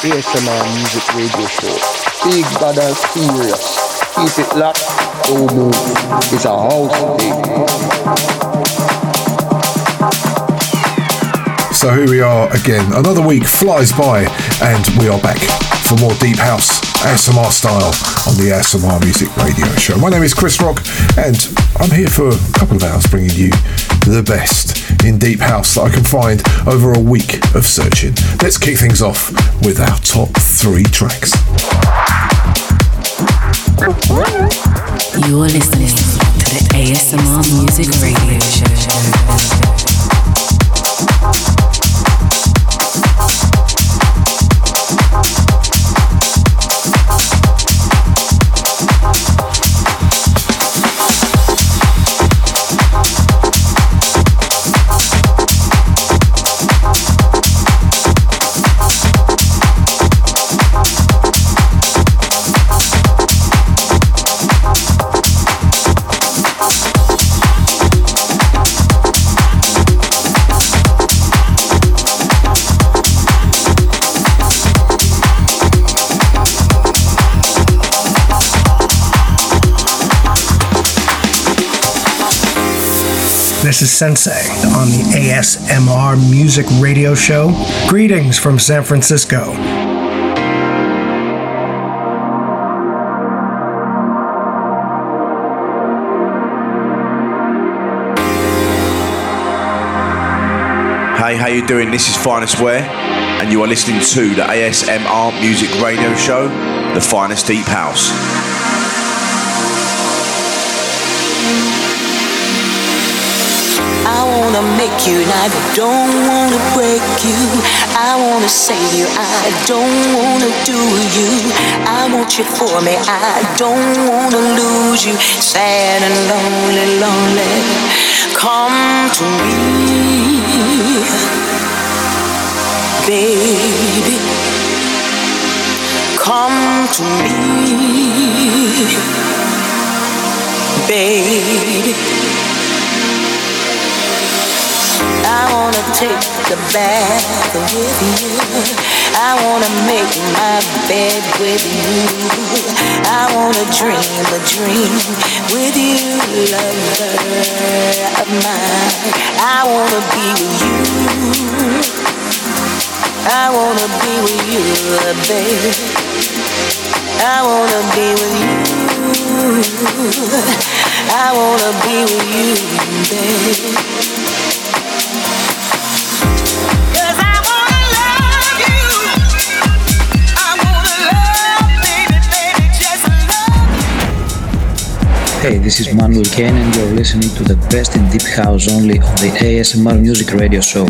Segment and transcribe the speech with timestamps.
[0.00, 1.76] ASMR Music Radio Show.
[2.24, 3.76] Big bad and serious.
[4.14, 4.80] Keep it locked,
[5.24, 5.74] don't move.
[6.32, 7.36] It's a house thing.
[11.74, 12.90] So here we are again.
[12.94, 14.24] Another week flies by,
[14.62, 15.40] and we are back
[15.84, 17.94] for more deep house ASMR style
[18.26, 19.96] on the ASMR Music Radio Show.
[19.98, 20.82] My name is Chris Rock,
[21.16, 21.36] and
[21.78, 23.50] I'm here for a couple of hours bringing you
[24.02, 28.14] the best in deep house that I can find over a week of searching.
[28.42, 29.30] Let's kick things off
[29.62, 31.30] with our top three tracks.
[35.28, 39.77] You're listening to the ASMR Music Radio Show.
[83.68, 87.52] This is Sensei on the ASMR Music Radio Show.
[87.86, 89.52] Greetings from San Francisco.
[101.18, 101.90] Hey, how you doing?
[101.90, 106.48] This is Finest Wear, and you are listening to the ASMR Music Radio Show,
[106.94, 108.57] the finest deep house.
[114.48, 117.40] Wanna make you and I don't wanna break you.
[117.96, 120.80] I wanna save you, I don't wanna do
[121.16, 121.30] you.
[121.84, 125.14] I want you for me, I don't wanna lose you.
[125.52, 127.54] Sad and lonely, lonely.
[128.32, 129.60] Come to me,
[133.06, 134.16] baby.
[136.16, 137.36] Come to me,
[140.88, 142.17] baby.
[145.52, 148.32] Wanna take the bath with you.
[149.16, 152.06] I wanna make my bed with you.
[153.08, 154.98] I wanna dream a dream
[155.52, 156.00] with you,
[156.52, 157.14] lover
[158.20, 159.12] of mine.
[159.40, 161.18] I wanna be with you.
[163.30, 164.64] I wanna be with you,
[165.28, 165.72] baby.
[167.20, 168.58] I wanna be with you.
[171.10, 172.54] I wanna be with you,
[173.10, 174.17] baby.
[185.40, 188.98] Hey, this is Manuel Kane and you're listening to the best in Deep House only
[188.98, 190.84] on the ASMR Music Radio Show.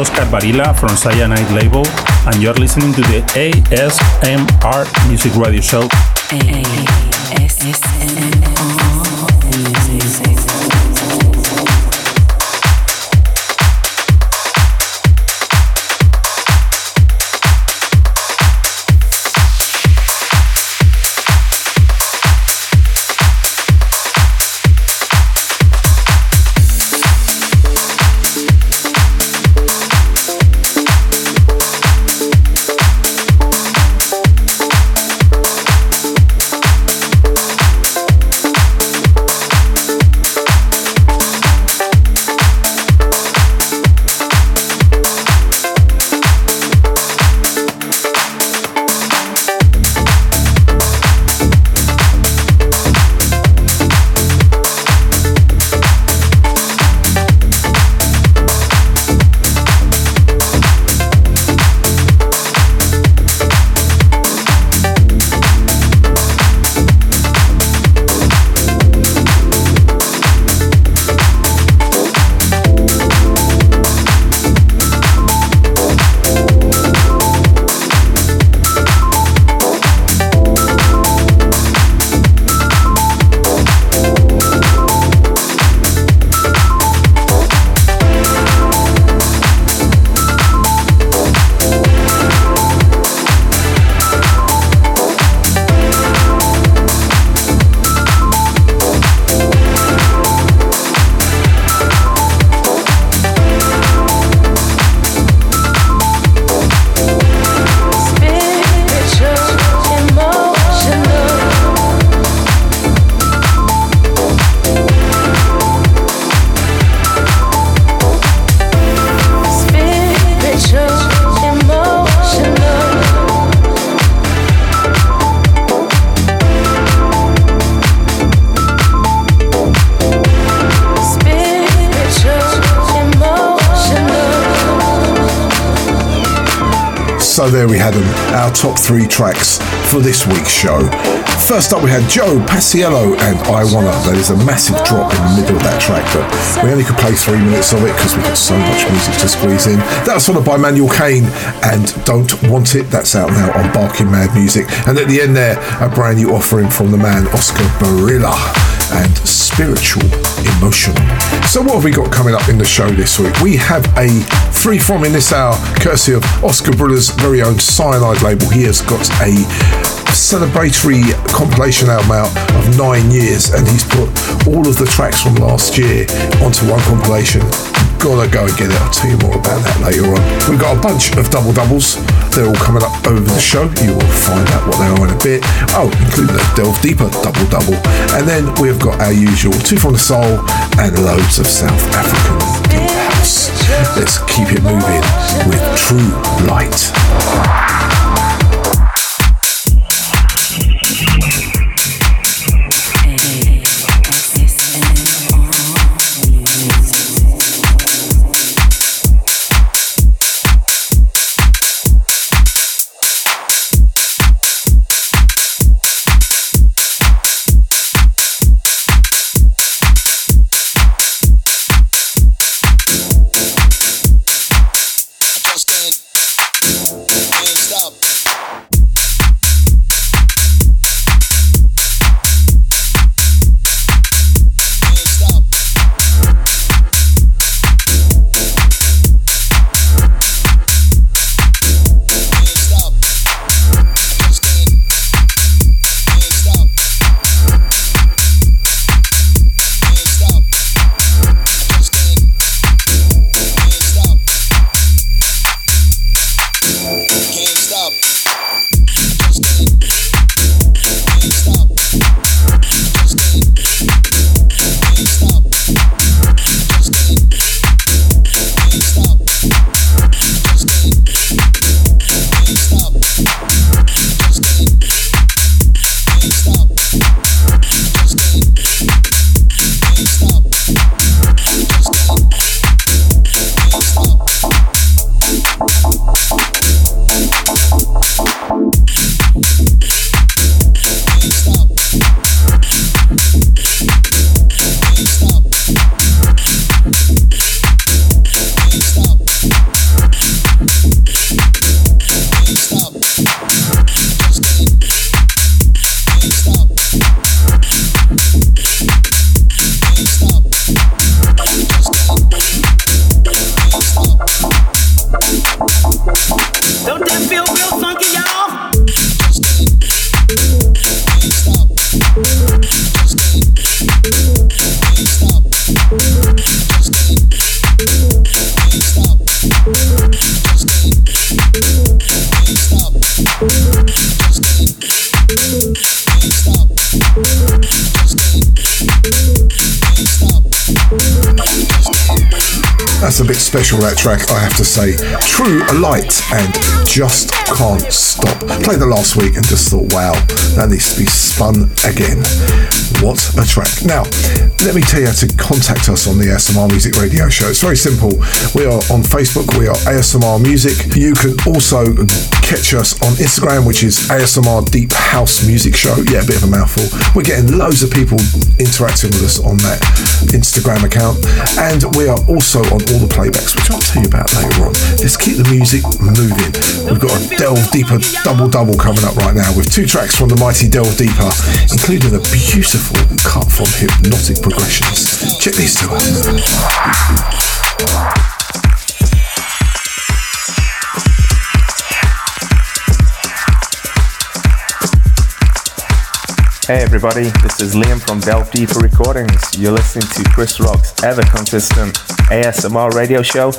[0.00, 1.86] Oscar Barila from Cyanide Label,
[2.26, 5.88] and you're listening to the ASMR Music Radio Show.
[7.36, 8.39] ASMR
[138.90, 140.82] three tracks for this week's show.
[141.46, 143.94] First up, we had Jo Paciello and I Wanna.
[144.02, 146.26] There is a massive drop in the middle of that track, but
[146.64, 149.28] we only could play three minutes of it because we've got so much music to
[149.28, 149.78] squeeze in.
[150.10, 151.30] That was followed by Manuel Kane
[151.62, 152.90] and Don't Want It.
[152.90, 154.66] That's out now on Barking Mad Music.
[154.88, 158.34] And at the end there, a brand new offering from the man Oscar Barila
[158.90, 159.14] and
[159.60, 160.08] spiritual
[160.56, 160.96] emotional.
[161.44, 163.38] So, what have we got coming up in the show this week?
[163.40, 164.08] We have a
[164.52, 168.48] free from in this hour, courtesy of Oscar Barila's very own Cyanide label.
[168.48, 169.36] He has got a
[170.16, 174.08] celebratory compilation album out of nine years, and he's put
[174.48, 176.06] all of the tracks from last year
[176.40, 177.42] onto one compilation
[178.00, 178.80] gotta go and get it.
[178.80, 180.20] I'll tell you more about that later on.
[180.48, 182.00] We've got a bunch of double doubles.
[182.30, 183.64] They're all coming up over the show.
[183.82, 185.42] You will find out what they are in a bit.
[185.74, 187.74] Oh, including a Delve Deeper double double.
[188.14, 190.38] And then we've got our usual Two from the Soul
[190.78, 192.38] and loads of South African
[192.70, 193.50] deep house.
[193.96, 195.02] Let's keep it moving
[195.48, 195.98] with Tru
[196.46, 197.99] Light.
[344.70, 344.94] Say.
[345.26, 346.54] Tru Light and
[346.86, 348.38] Just Can't Stop.
[348.62, 350.12] Played the last week and just thought, wow,
[350.54, 352.22] that needs to be spun again.
[353.02, 353.82] What a track.
[353.84, 354.04] Now,
[354.64, 357.48] let me tell you how to contact us on the ASMR Music Radio Show.
[357.48, 358.12] It's very simple.
[358.52, 360.76] We are on Facebook, we are ASMR Music.
[360.96, 361.96] You can also
[362.44, 365.96] catch us on Instagram, which is ASMR Deep House Music Show.
[366.12, 366.84] Yeah, a bit of a mouthful.
[367.16, 368.20] We're getting loads of people
[368.60, 369.80] interacting with us on that
[370.36, 371.24] Instagram account.
[371.56, 374.76] And we are also on all the playbacks, which I'll tell you about later on.
[375.00, 376.52] Let's keep the music moving.
[376.84, 377.96] We've got a Delve Deeper
[378.28, 381.32] double double coming up right now with two tracks from the mighty Delve Deeper,
[381.72, 385.38] including a beautiful cut from Hypnotic Progressions.
[385.38, 386.02] Check these two out.
[396.66, 399.40] Hey everybody, this is Liam from Delve Deeper Recordings.
[399.56, 401.94] You're listening to Chris Rock's ever consistent
[402.30, 403.52] ASMR radio show.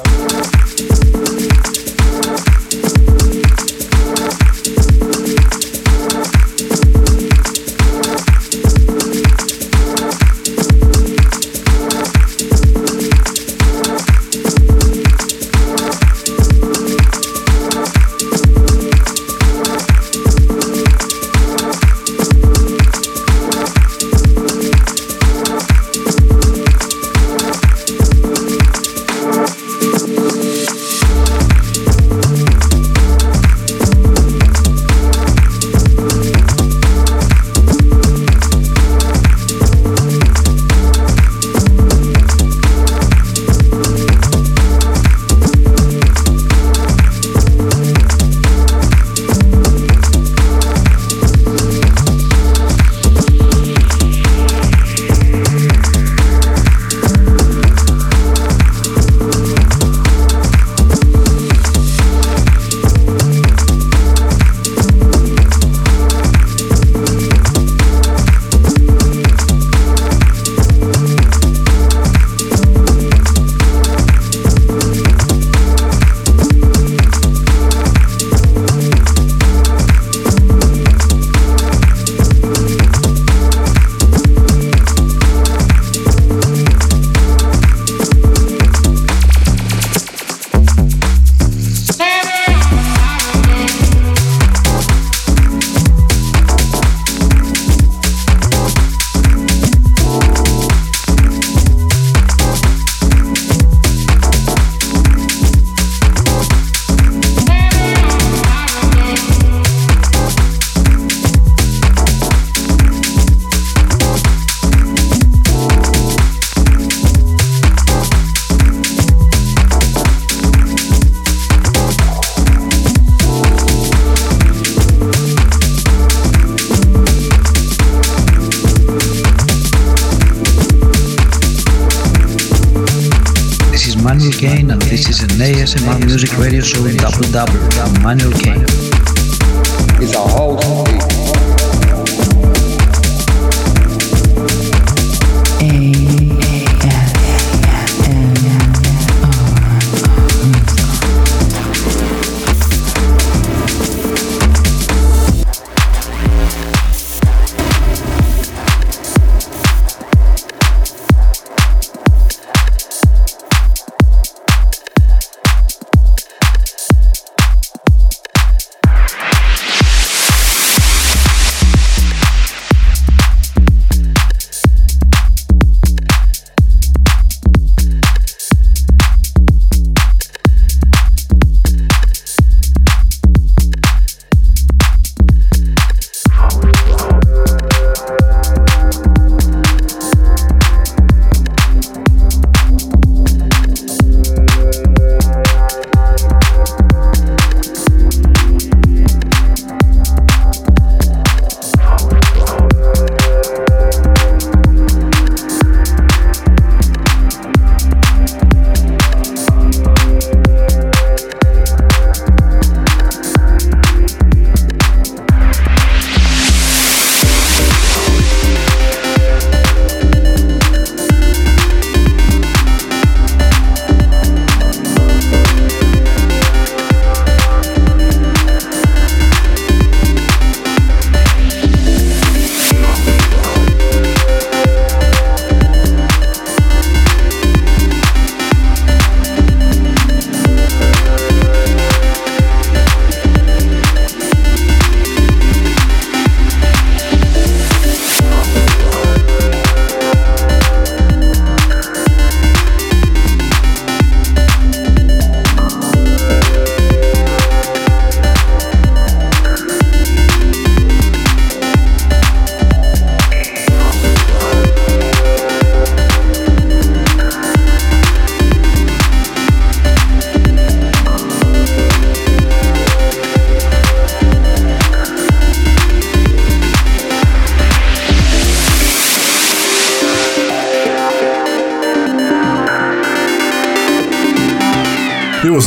[136.42, 136.81] ASMR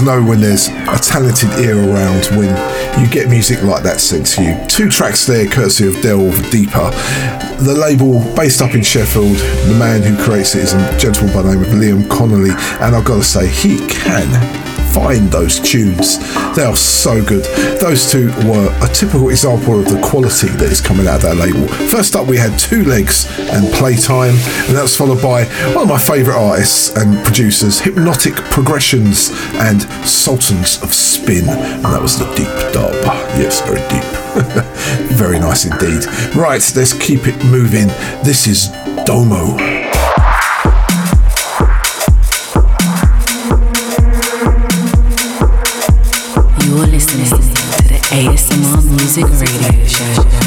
[0.05, 2.51] know when there's a talented ear around when
[3.01, 4.67] you get music like that sent to you.
[4.69, 6.91] Two tracks there, courtesy of Delve Deeper.
[7.65, 11.43] The label based up in Sheffield, the man who creates it is a gentleman by
[11.43, 14.64] the name of Liam Connolly, and I've got to say, he can
[14.95, 16.19] find those tunes.
[16.55, 17.45] They are so good.
[17.81, 21.37] Those two were a typical example of the quality that is coming out of that
[21.37, 21.67] label.
[21.89, 24.37] First up, we had Twolegs and Playtime,
[24.69, 29.83] and that was followed by one of my favourite artists and producers, Hypnotic Progressions and
[30.07, 32.95] Sultans of Spin, and that was the Deep Dub.
[33.37, 34.05] Yes, very deep.
[35.19, 36.07] very nice indeed.
[36.37, 37.89] Right, let's keep it moving.
[38.23, 38.69] This is
[39.05, 39.84] Domo.
[48.15, 50.44] ASMR Music Radio Show.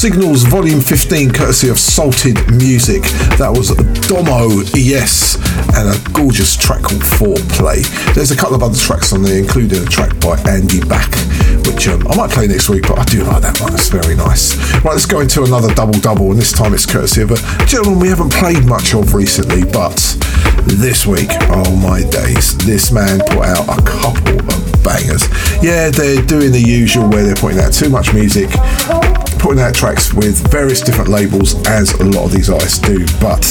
[0.00, 3.02] Signals Volume 15, courtesy of Salted Music.
[3.36, 3.68] That was
[4.08, 5.36] Domo ES
[5.76, 7.84] and a gorgeous track called Foreplay.
[8.14, 11.12] There's a couple of other tracks on there, including a track by Andy Back,
[11.68, 13.74] which um, I might play next week, but I do like that one.
[13.74, 14.56] It's very nice.
[14.80, 18.00] Right, let's go into another double double, and this time it's courtesy of a gentleman
[18.00, 20.00] we haven't played much of recently, but
[20.80, 25.28] this week, oh my days, this man put out a couple of bangers.
[25.60, 28.48] Yeah, they're doing the usual where they're putting out too much music
[29.40, 33.42] putting out tracks with various different labels as a lot of these artists do, but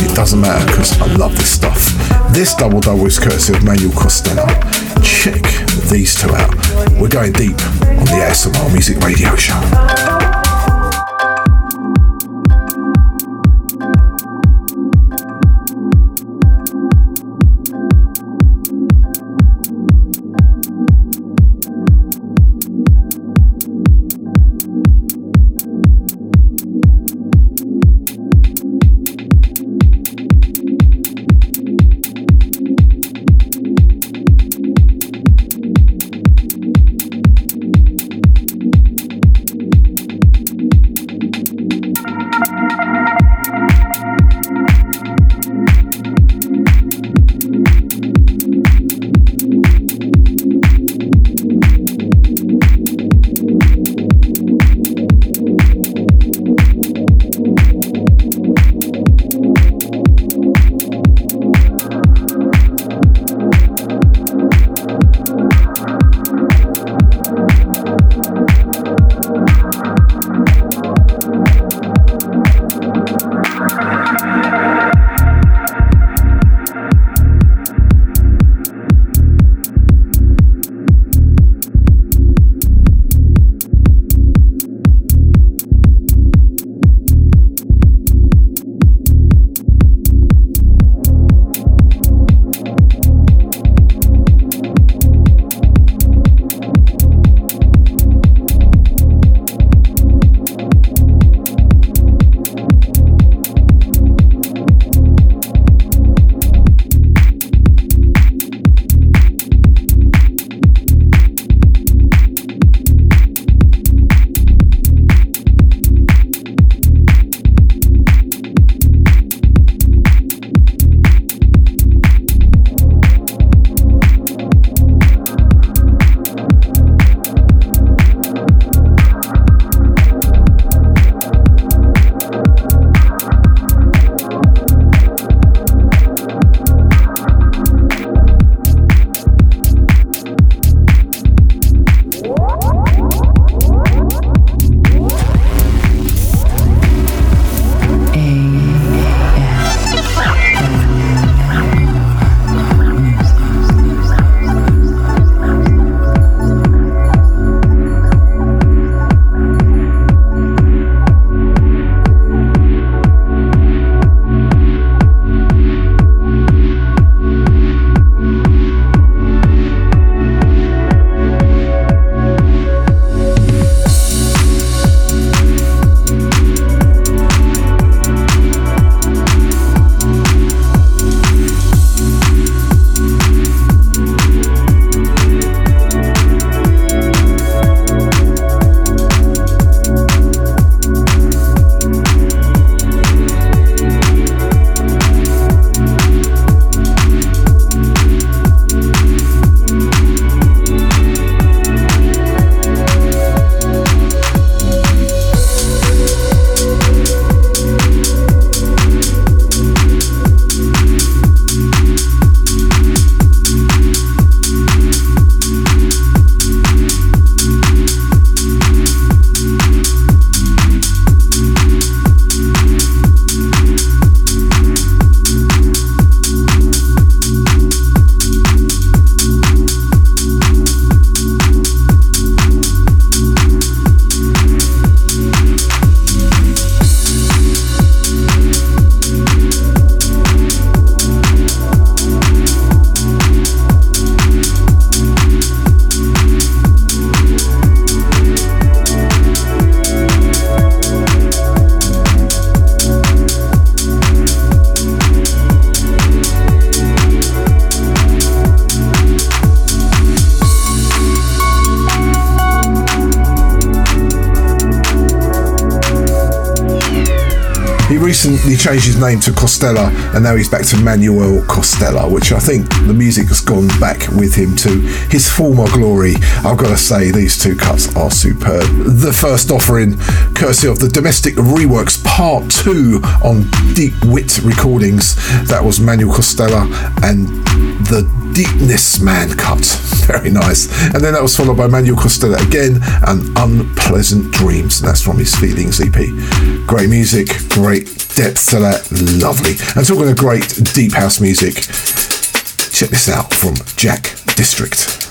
[0.00, 1.92] it doesn't matter because I love this stuff.
[2.32, 4.46] This double double is courtesy of Manuel Costela.
[5.02, 5.42] Check
[5.90, 6.54] these two out.
[7.00, 9.93] We're going deep on the ASMR Music Radio Show.
[268.64, 272.66] Changed his name to Costela and now he's back to Manuel Costela, which I think
[272.86, 276.14] the music has gone back with him to his former glory.
[276.38, 278.64] I've got to say, these two cuts are superb.
[278.86, 279.98] The first offering,
[280.34, 285.16] courtesy of the Domestic Reworks Part 2 on Deep Wit Recordings.
[285.46, 286.64] That was Manuel Costela
[287.04, 287.28] and
[287.84, 289.60] the Deepness Man cut.
[290.06, 290.72] Very nice.
[290.94, 294.80] And then that was followed by Manuel Costela again and Unpleasant Dreams.
[294.80, 295.92] And that's from his Feelings EP.
[296.66, 298.86] Great music, great depth to that.
[299.20, 299.54] Lovely.
[299.76, 301.54] And talking of great deep house music,
[302.72, 304.02] check this out from Jack
[304.36, 305.02] District.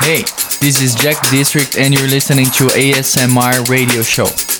[0.00, 0.22] Hey,
[0.60, 4.57] this is Jack District, and you're listening to ASMR Radio Show.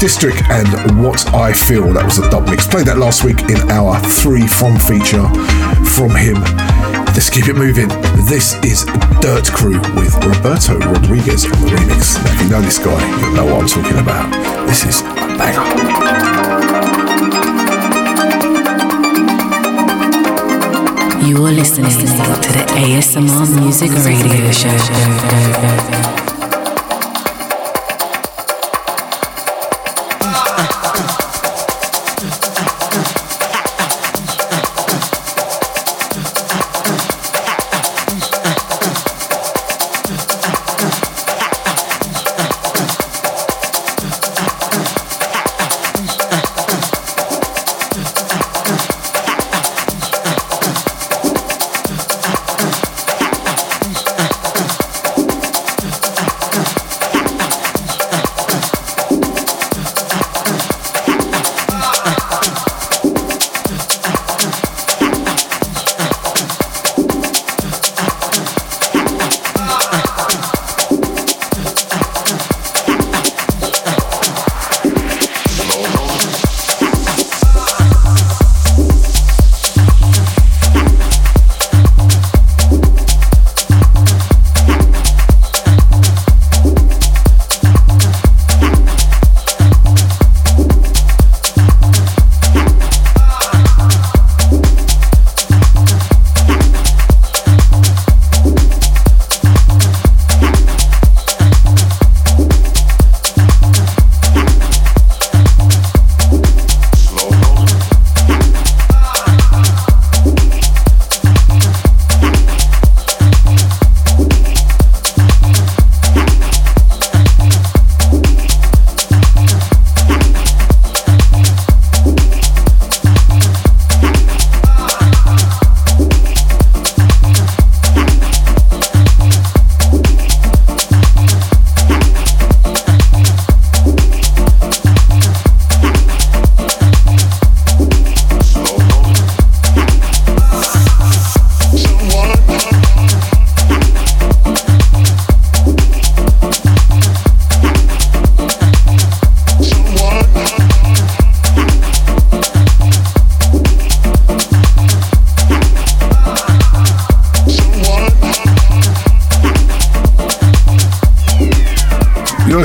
[0.00, 1.92] District and What I Feel.
[1.92, 2.66] That was a dub mix.
[2.66, 5.28] Played that last week in our three from feature
[5.92, 6.40] from him.
[7.12, 7.92] Let's keep it moving.
[8.24, 8.88] This is
[9.20, 12.16] Dirt Crew with Roberto Rodriguez on the remix.
[12.16, 14.24] Now, if you know this guy, you'll know what I'm talking about.
[14.64, 15.68] This is a banger.
[21.28, 26.19] You are listening to the ASMR Music Radio Show.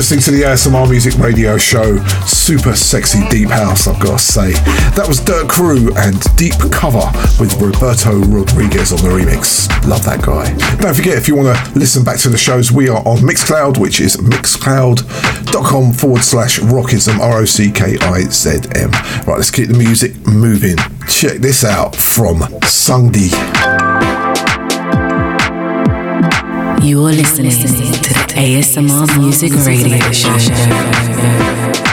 [0.08, 1.98] Listening to the ASMR Music Radio Show.
[2.26, 4.52] Super sexy deep house, I've got to say.
[4.94, 9.66] That was Dirt Crew and Deep Cover with Roberto Rodriguez on the remix.
[9.84, 10.54] Love that guy.
[10.76, 13.78] Don't forget, if you want to listen back to the shows, we are on Mixcloud,
[13.78, 18.92] which is mixcloud.com forward slash rockizm, R O C K I Z M.
[19.26, 20.76] Right, let's keep the music moving.
[21.08, 23.75] Check this out from Sungdi.
[26.86, 31.85] You are listening to the ASMR Music Radio Show.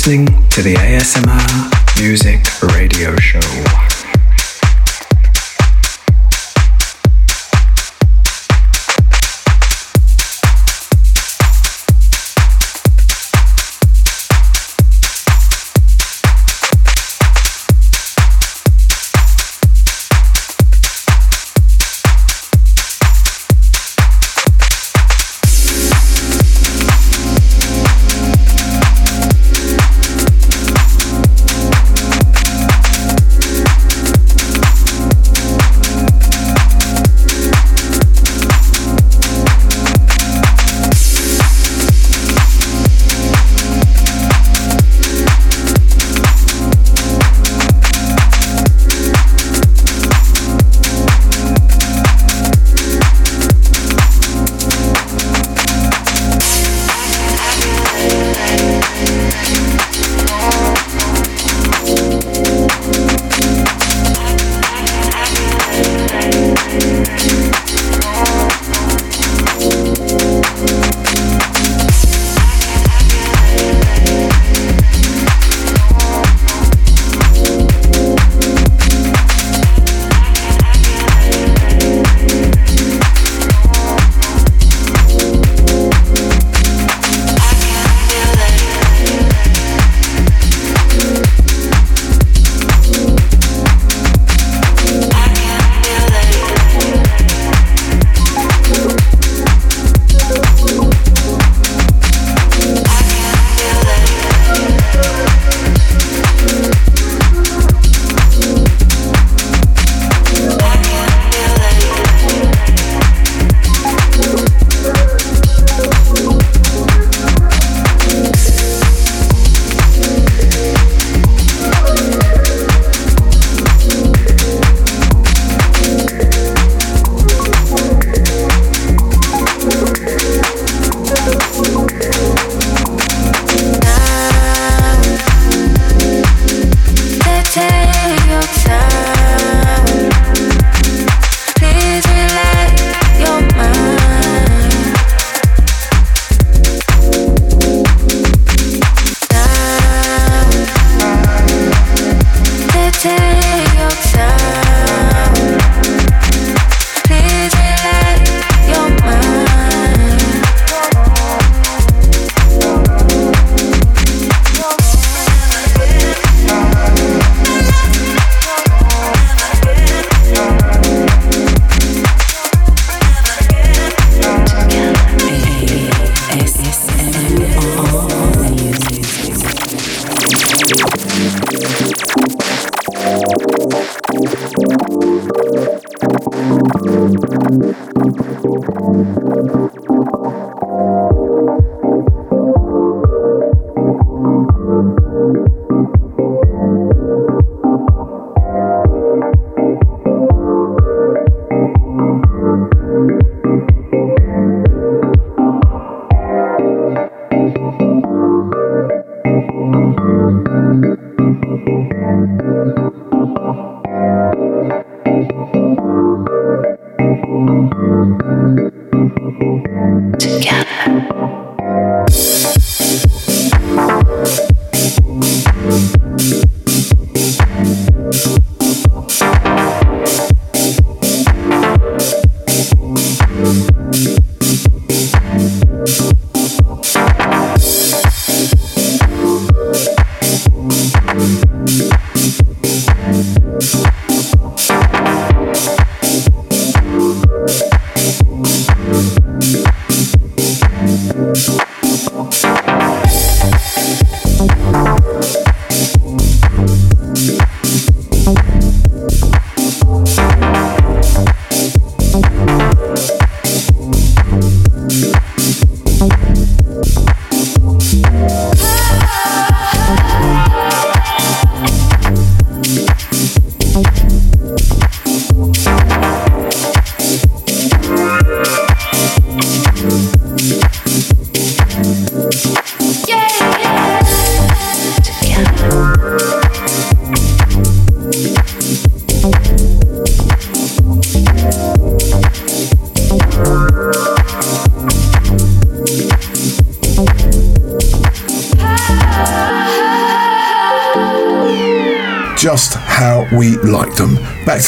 [0.00, 0.74] Listening to the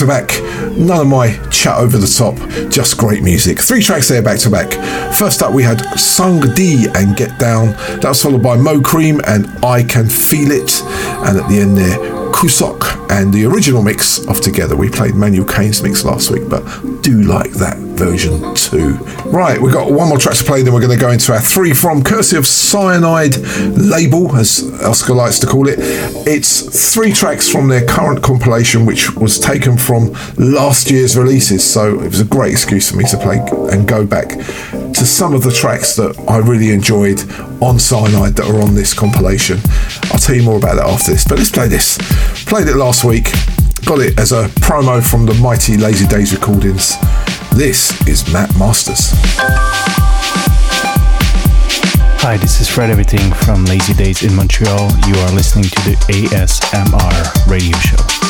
[0.02, 0.30] to back,
[0.76, 2.36] none of my chat over the top,
[2.70, 3.60] just great music.
[3.60, 4.72] Three tracks there back to back.
[5.14, 7.68] First up, we had Sung D and Get Down.
[8.00, 10.82] That was followed by Mo'Cream and I Can Feel It.
[11.26, 11.98] And at the end there,
[12.32, 14.76] Qusok and the original mix of Together.
[14.76, 16.62] We played Manuel Kane's mix last week, but
[17.02, 18.94] do like that version 2.
[19.26, 21.40] Right, we've got one more track to play, then we're going to go into our
[21.40, 23.36] three from courtesy of Cyanide
[23.76, 25.76] label, as Oscar likes to call it.
[26.26, 31.62] It's three tracks from their current compilation, which was taken from last year's releases.
[31.64, 33.38] So it was a great excuse for me to play
[33.70, 37.20] and go back to some of the tracks that I really enjoyed
[37.62, 39.58] on Cyanide that are on this compilation.
[40.10, 41.98] I'll tell you more about that after this, but let's play this.
[42.46, 43.24] Played it last week,
[43.84, 46.96] got it as a promo from the mighty Lazy Days recordings.
[47.54, 49.10] This is Matt Masters.
[52.20, 54.90] Hi, this is Fred Everything from Lazy Days in Montreal.
[55.06, 58.21] You are listening to the ASMR radio show.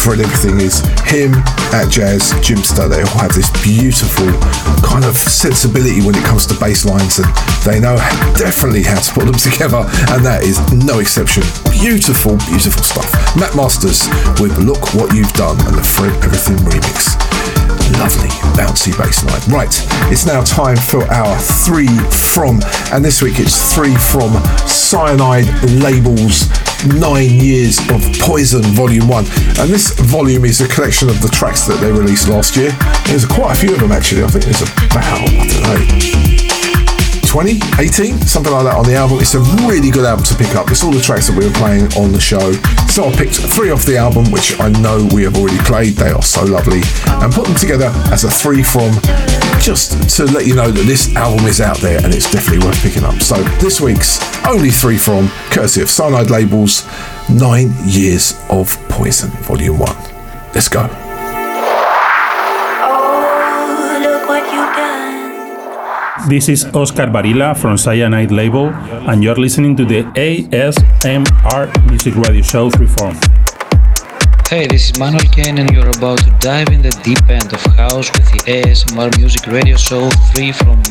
[0.00, 1.34] For everything is him
[1.76, 2.88] at Jazz, Jimpster.
[2.88, 4.32] They all have this beautiful
[4.80, 7.28] kind of sensibility when it comes to bass lines, and
[7.66, 7.96] they know
[8.38, 9.84] definitely how to put them together,
[10.14, 11.42] and that is no exception.
[11.70, 13.12] Beautiful, beautiful stuff.
[13.36, 14.08] Matt Masters
[14.40, 17.18] with Look What You've Done and the Fred Everything remix
[17.98, 19.42] lovely bouncy bass line.
[19.50, 19.74] Right,
[20.10, 21.90] it's now time for our three
[22.32, 22.60] from,
[22.92, 24.32] and this week it's three from
[24.66, 25.46] Cyanide
[25.82, 26.48] Labels
[26.86, 29.24] Nine Years of Poison Volume 1.
[29.60, 32.72] And this volume is a collection of the tracks that they released last year.
[33.06, 34.24] There's quite a few of them actually.
[34.24, 36.50] I think there's about, I don't know,
[37.30, 39.18] 20, 18, something like that on the album.
[39.20, 40.70] It's a really good album to pick up.
[40.70, 42.52] It's all the tracks that we were playing on the show.
[42.88, 45.94] So I picked three off the album, which I know we have already played.
[45.94, 46.82] They are so lovely.
[47.06, 48.90] And put them together as a three from
[49.60, 52.80] just to let you know that this album is out there and it's definitely worth
[52.82, 53.20] picking up.
[53.20, 56.86] So this week's only three from, courtesy of Cyanide Labels,
[57.28, 59.96] Nine Years of Poison, Volume 1.
[60.54, 60.88] Let's go.
[66.28, 68.68] This is Oscar Barila from Cyanide label,
[69.08, 73.29] and you're listening to the ASMR Music Radio Show Freeform.
[74.50, 77.62] Hey, this is Manuel Kane, and you're about to dive in the deep end of
[77.76, 80.82] house with the ASMR Music Radio Show 3 from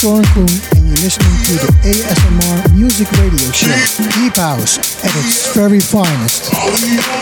[0.00, 3.68] and and you're listening to the ASMR Music Radio Show,
[4.18, 7.19] Deep House at its very finest.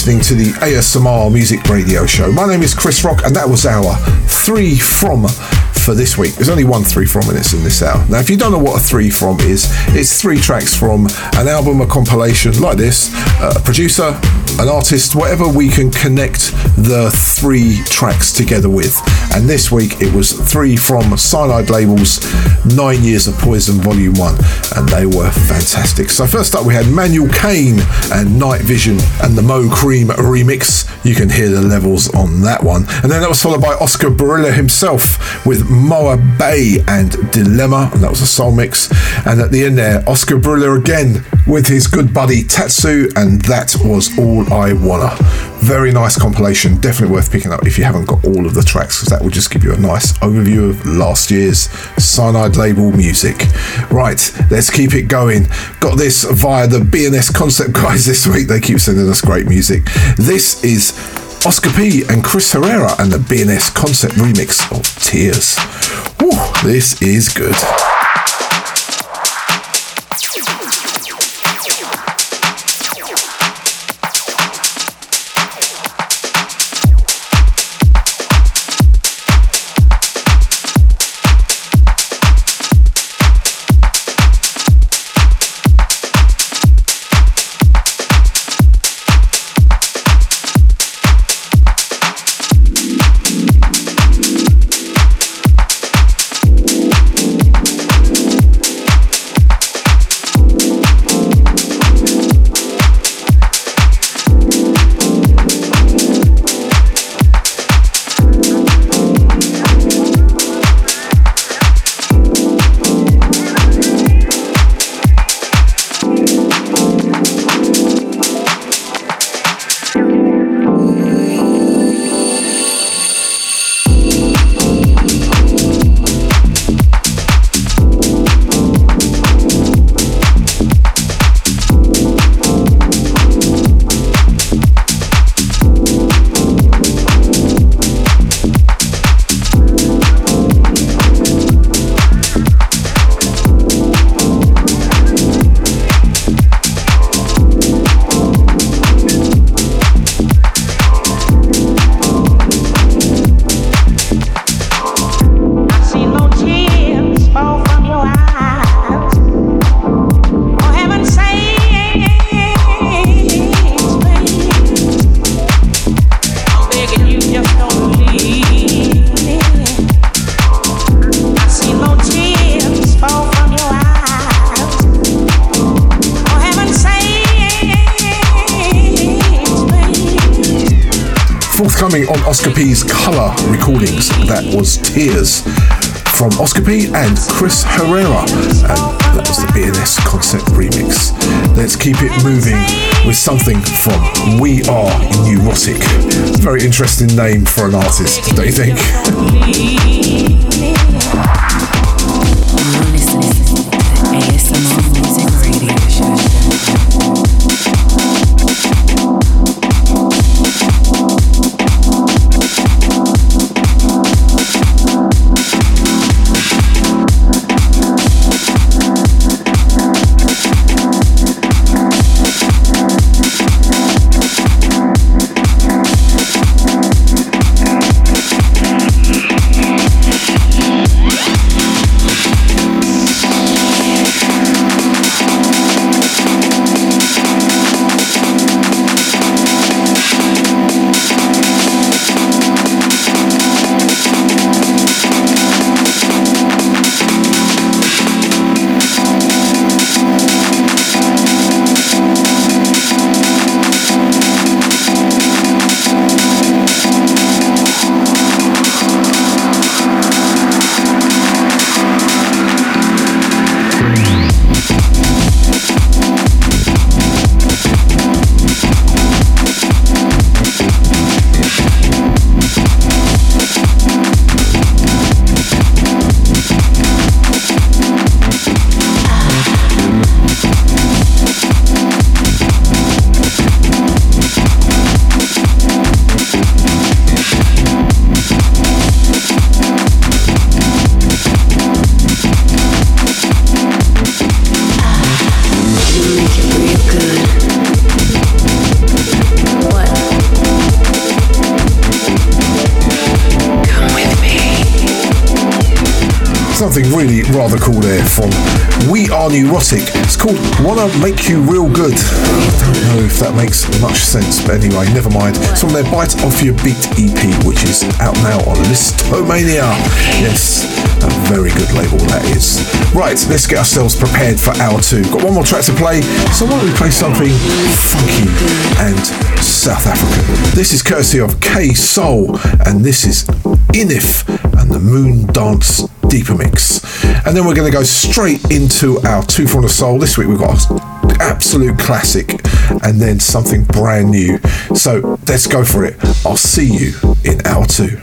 [0.00, 2.32] Listening to the ASMR Music Radio Show.
[2.32, 3.94] My name is Chris Rock, and that was our
[4.26, 5.28] three from
[5.84, 6.34] for this week.
[6.36, 8.02] There's only one three from minutes in this hour.
[8.08, 11.48] Now, if you don't know what a three from is, it's three tracks from an
[11.48, 13.10] album, a compilation like this,
[13.42, 14.18] uh, a producer,
[14.58, 18.96] an artist, whatever we can connect the three tracks together with.
[19.32, 22.20] And this week it was three from Cyanide Labels,
[22.76, 24.34] Nine Years of Poison Volume 1,
[24.76, 26.10] and they were fantastic.
[26.10, 27.78] So, first up, we had Manuel Kane
[28.12, 30.88] and Night Vision and the Mo'Cream remix.
[31.04, 32.82] You can hear the levels on that one.
[33.02, 38.02] And then that was followed by Oscar Barila himself with Moa Bay and Dilemma, and
[38.02, 38.90] that was a soul mix.
[39.26, 43.76] And at the end there, Oscar Barila again with his good buddy Tatsu, and that
[43.84, 45.49] was All I Wanna.
[45.62, 48.98] Very nice compilation, definitely worth picking up if you haven't got all of the tracks,
[48.98, 51.68] because that will just give you a nice overview of last year's
[52.02, 53.36] Cyanide label music.
[53.90, 55.46] Right, let's keep it going.
[55.78, 59.84] Got this via the BNS Concept guys this week, they keep sending us great music.
[60.16, 60.92] This is
[61.46, 65.58] Oscar P and Cris Herrera and the BNS Concept remix of Tears.
[66.18, 67.99] Whew, this is good.
[184.92, 185.42] Tears
[186.18, 188.82] from Oscar P and Cris Herrera, and
[189.14, 191.12] that was the BNS concept remix.
[191.56, 192.58] Let's keep it moving
[193.06, 194.90] with something from We Are
[195.22, 195.80] Neurotic.
[196.42, 198.78] Very interesting name for an artist, don't you think?
[309.30, 309.86] Neurotic.
[310.02, 311.94] It's called Wanna Make You Real Good.
[311.94, 315.38] I don't know if that makes much sense, but anyway, never mind.
[315.54, 319.70] It's from their Bite Off Your Beat EP, which is out now on Listomania.
[320.18, 320.66] Yes,
[320.98, 322.58] a very good label that is.
[322.90, 325.06] Right, let's get ourselves prepared for hour two.
[325.14, 326.02] Got one more track to play,
[326.34, 327.30] so why don't we play something
[327.86, 328.26] funky
[328.82, 328.98] and
[329.38, 330.26] South African?
[330.58, 332.34] This is courtesy of KaySoul,
[332.66, 333.22] and this is
[333.70, 334.26] Inif
[334.58, 336.79] and the Moon Dance Deeper Mix.
[337.26, 339.98] And then we're going to go straight into our Two from the Soul.
[339.98, 340.58] This week we've got
[341.20, 342.40] absolute classic
[342.82, 344.38] and then something brand new.
[344.74, 345.96] So let's go for it.
[346.24, 346.92] I'll see you
[347.24, 347.98] in hour two.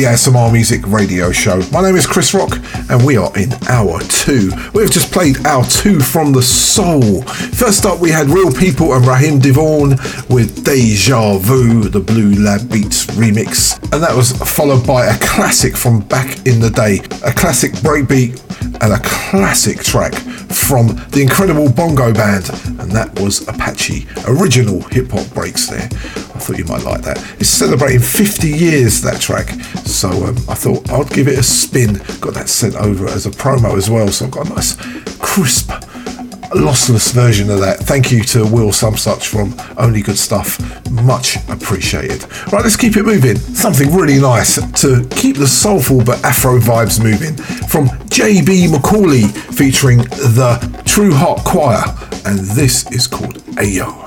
[0.00, 1.60] The ASMR Music Radio Show.
[1.70, 4.50] My name is Chris Rock, and we are in hour two.
[4.72, 7.20] We've just played hour two from the soul.
[7.20, 9.90] First up, we had Reel People and Raheem DeVaughn
[10.30, 15.76] with Deja Vu, the Blue Lab Beats remix, and that was followed by a classic
[15.76, 18.40] from back in the day, a classic breakbeat
[18.80, 20.14] and a classic track
[20.50, 22.48] from the incredible Bongo Band,
[22.80, 24.06] and that was Apache.
[24.26, 25.88] Original hip hop breaks there.
[26.40, 27.18] I thought you might like that.
[27.38, 29.50] It's celebrating 50 years, that track.
[30.00, 32.00] So um, I thought I'd give it a spin.
[32.20, 34.08] Got that sent over as a promo as well.
[34.08, 34.74] So I've got a nice,
[35.18, 35.68] crisp,
[36.56, 37.80] lossless version of that.
[37.80, 40.58] Thank you to Will Such from Only Good Stuff.
[40.90, 42.22] Much appreciated.
[42.50, 43.36] Right, let's keep it moving.
[43.36, 47.36] Something really nice to keep the soulful but Afro vibes moving
[47.68, 51.84] from JB McCauley featuring the True Heart Choir.
[52.24, 53.99] And this is called Ayo.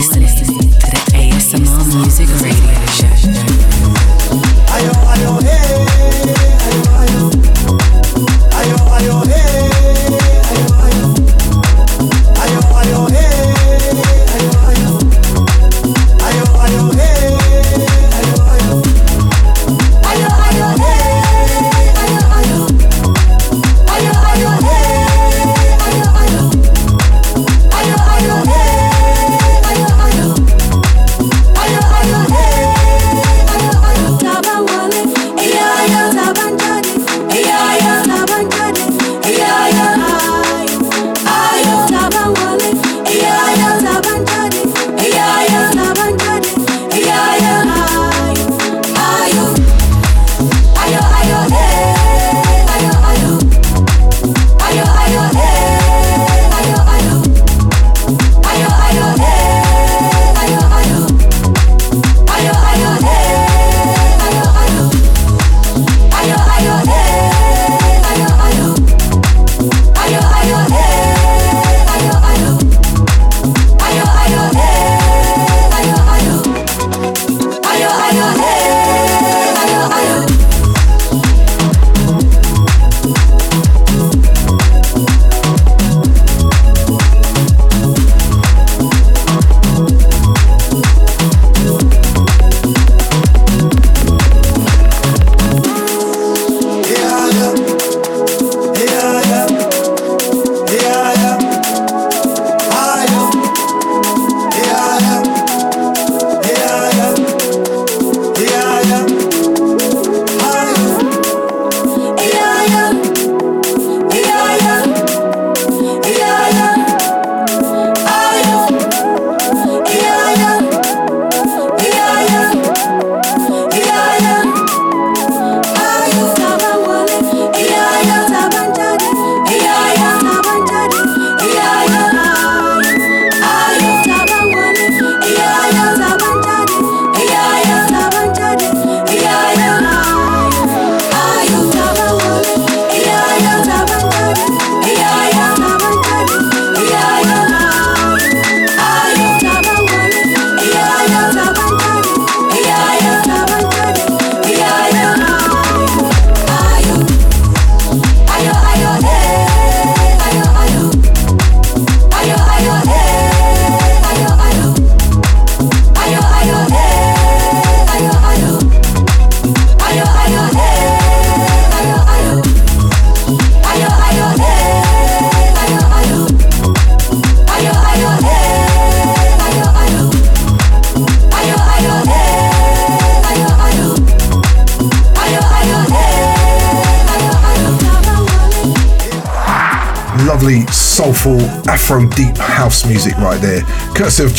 [0.00, 2.79] Listening to the ASMR Music Radio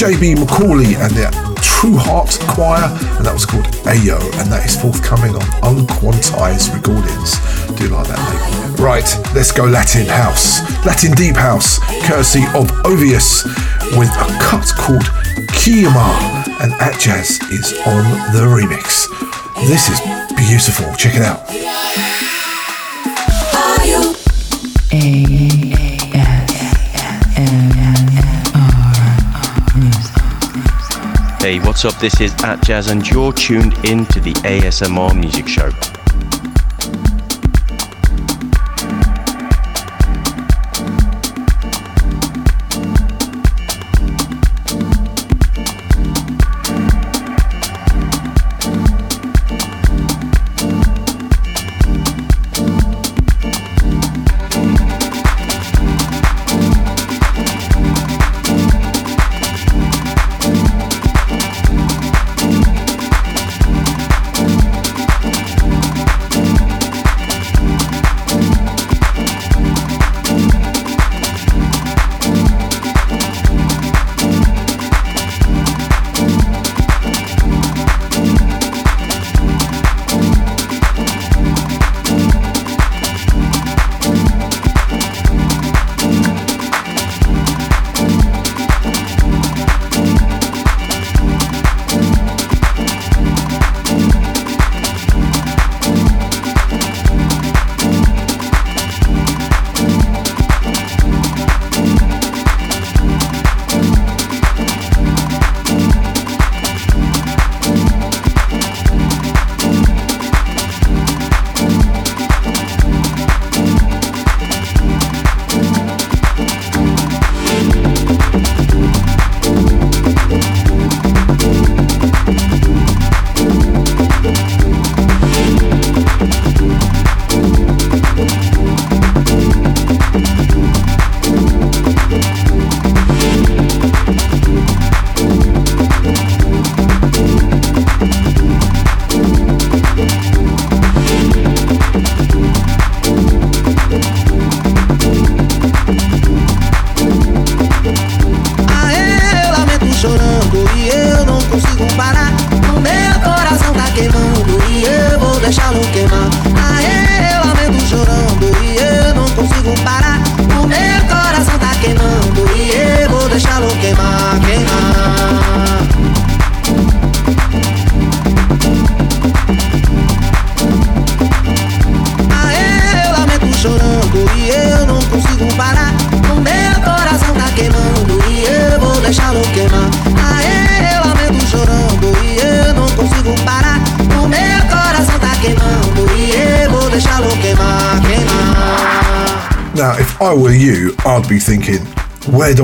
[0.02, 1.30] JB McCauley and the
[1.62, 7.38] True Heart Choir, and that was called Ayo, and that is forthcoming on Unquantized Recordings.
[7.78, 8.82] Do like that label.
[8.84, 9.06] Right,
[9.36, 11.78] let's go Latin house, Latin deep house,
[12.10, 13.46] courtesy of Oveous,
[13.94, 15.06] with a cut called
[15.54, 18.02] Kiyama, and Atjazz is on
[18.34, 19.06] the remix.
[19.70, 20.02] This is
[20.34, 20.90] beautiful.
[20.98, 21.46] Check it out.
[31.72, 31.96] What's up?
[32.02, 35.91] This is Atjazz, and you're tuned in to the ASMR Music Show.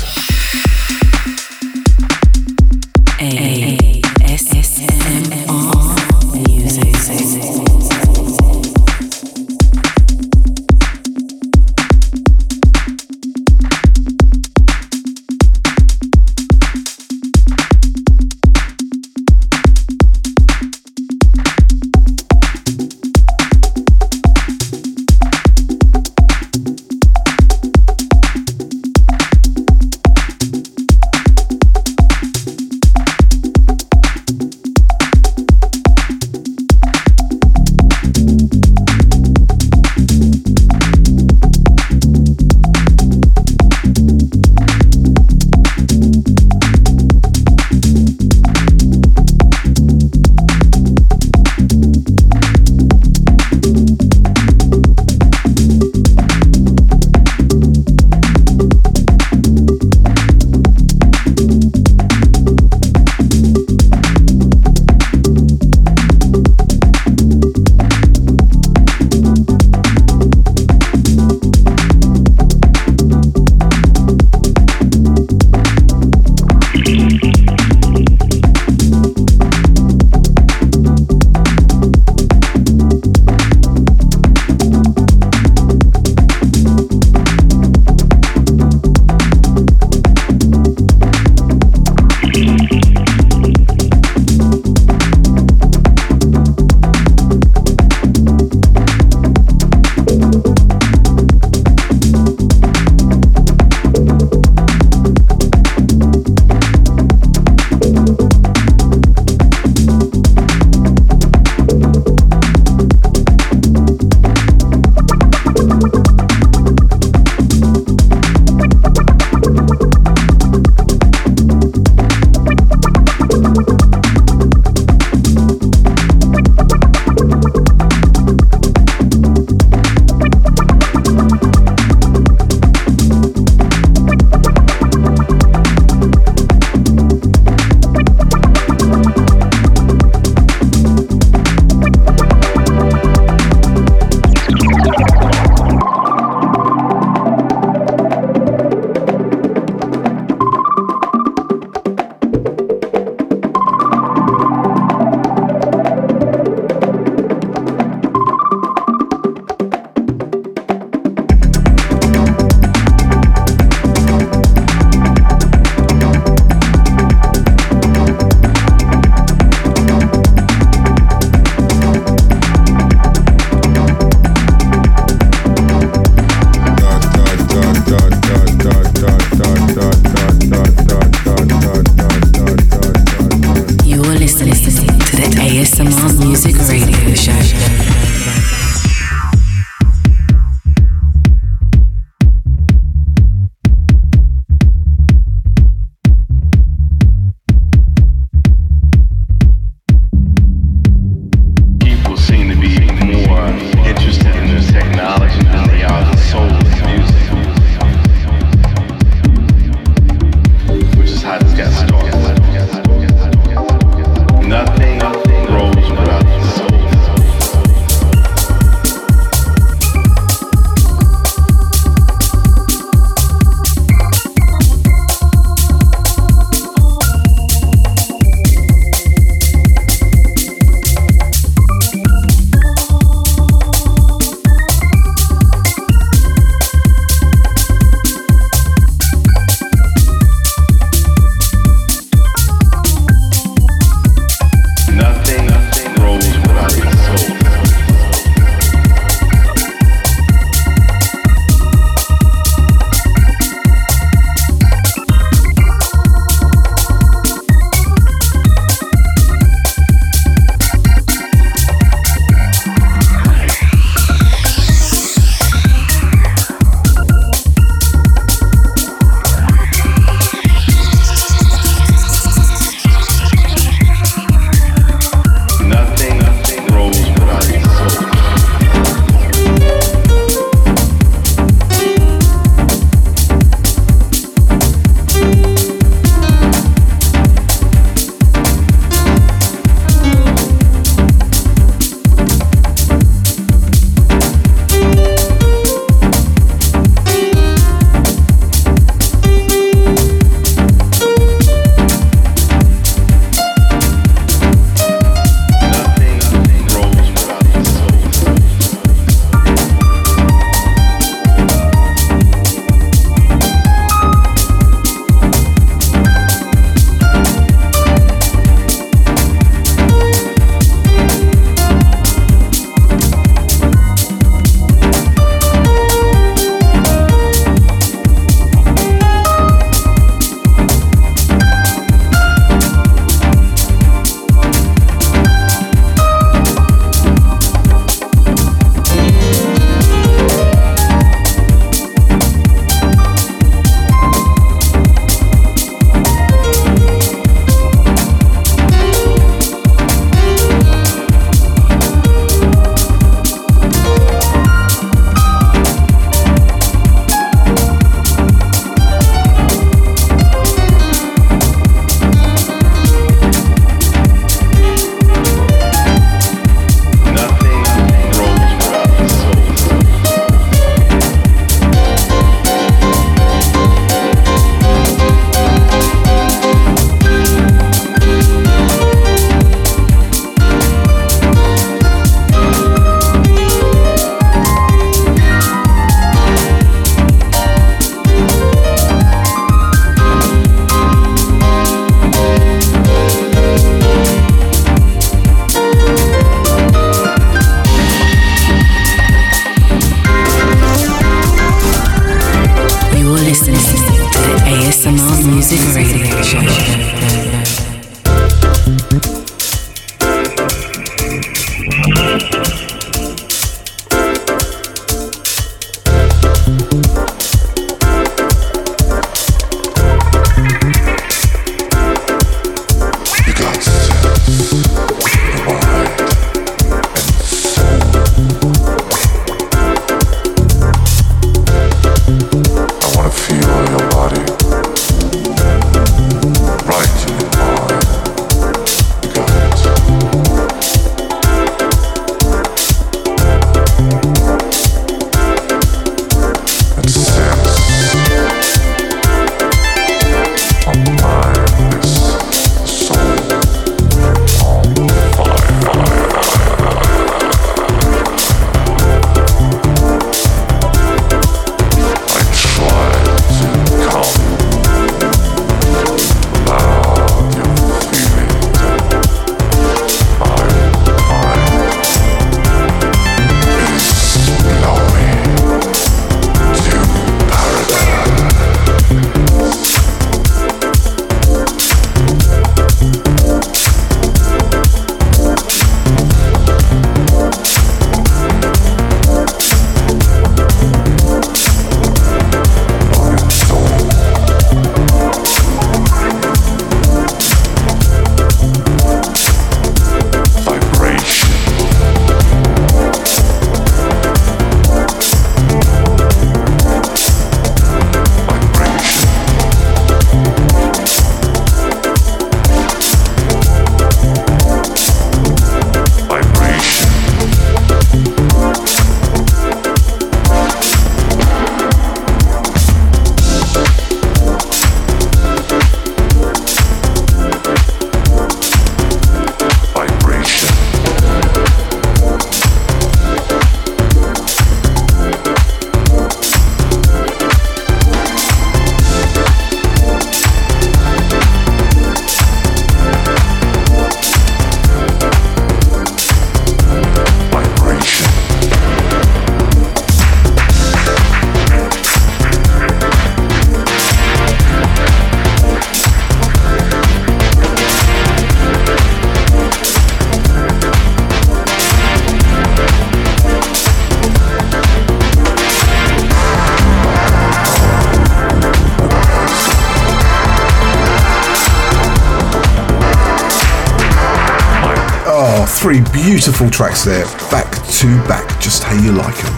[576.62, 579.34] Tracks there, back to back, just how you like them.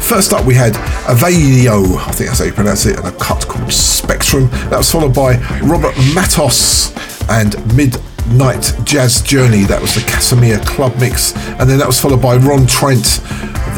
[0.00, 0.72] First up, we had
[1.06, 4.48] Avelio, I think that's how you pronounce it, and a cut called Spectrum.
[4.70, 6.92] That was followed by Robert Matos
[7.30, 9.62] and Midnight Jazz Journey.
[9.62, 11.36] That was the Casimir Club mix.
[11.60, 13.22] And then that was followed by Ron Trent,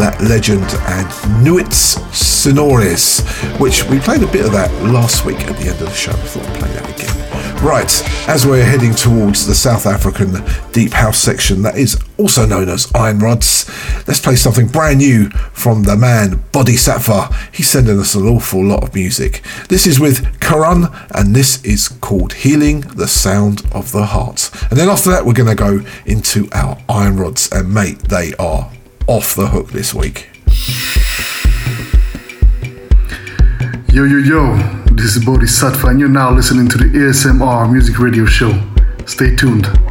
[0.01, 3.20] that legend, and Nuits Sonores,
[3.60, 6.12] which we played a bit of that last week at the end of the show.
[6.12, 7.62] I thought I'd play that again.
[7.62, 7.93] Right,
[8.27, 10.43] as we're heading towards the South African
[10.73, 13.68] Deep House section that is also known as Iron Rods,
[14.06, 17.34] let's play something brand new from the man Body Bodhisattva.
[17.52, 19.43] He's sending us an awful lot of music.
[19.68, 24.51] This is with Karun, and this is called Healing the Sound of the Heart.
[24.70, 28.34] And then after that, we're going to go into our Iron Rods, and mate, they
[28.34, 28.70] are
[29.06, 30.28] off the hook this week.
[33.93, 34.56] Yo, yo, yo,
[34.93, 38.52] this is Boddhi Satva, and you're now listening to the ASMR Music Radio Show.
[39.06, 39.85] Stay tuned.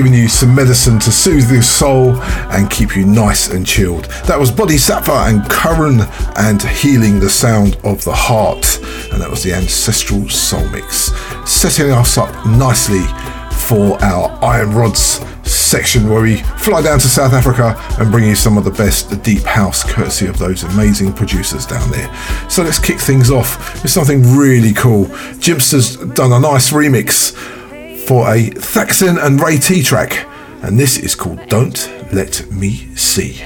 [0.00, 2.16] Giving you some medicine to soothe your soul
[2.52, 4.06] and keep you nice and chilled.
[4.24, 6.08] That was Body Bodhisattva and Karun
[6.38, 8.78] and Healing the Sound of the Heart.
[9.12, 11.12] And that was the Ancestral Soul Mix.
[11.44, 13.02] Setting us up nicely
[13.68, 18.34] for our Iron Rods section where we fly down to South Africa and bring you
[18.34, 22.10] some of the best deep house courtesy of those amazing producers down there.
[22.48, 25.04] So let's kick things off with something really cool.
[25.36, 27.36] Jimpster's done a nice remix
[28.10, 30.26] for a Thakzin and Ray T track,
[30.64, 33.40] and this is called Don't Let Me See.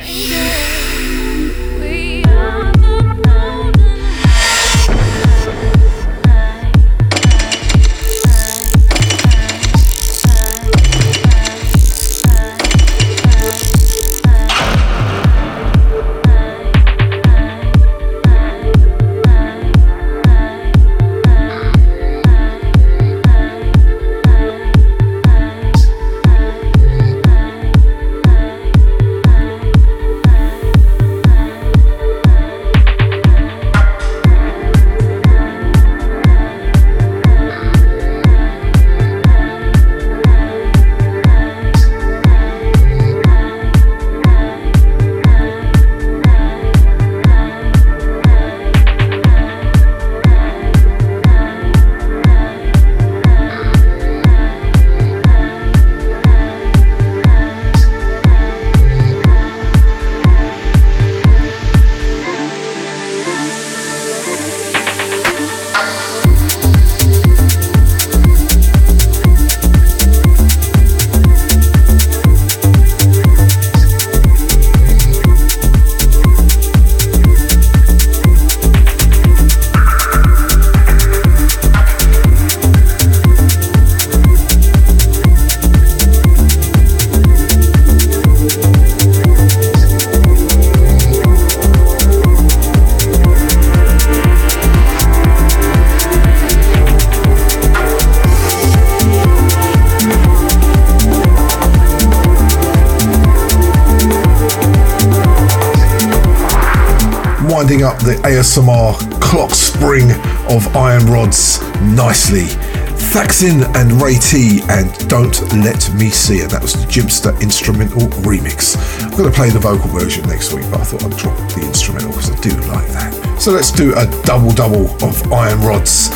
[113.45, 116.51] Thakzin and Ray T and Don't Let Me See It.
[116.51, 118.77] That was the Jimpster instrumental remix.
[119.03, 121.63] I'm going to play the vocal version next week, but I thought I'd drop the
[121.63, 123.41] instrumental because I do like that.
[123.41, 126.09] So let's do a double double of iron rods.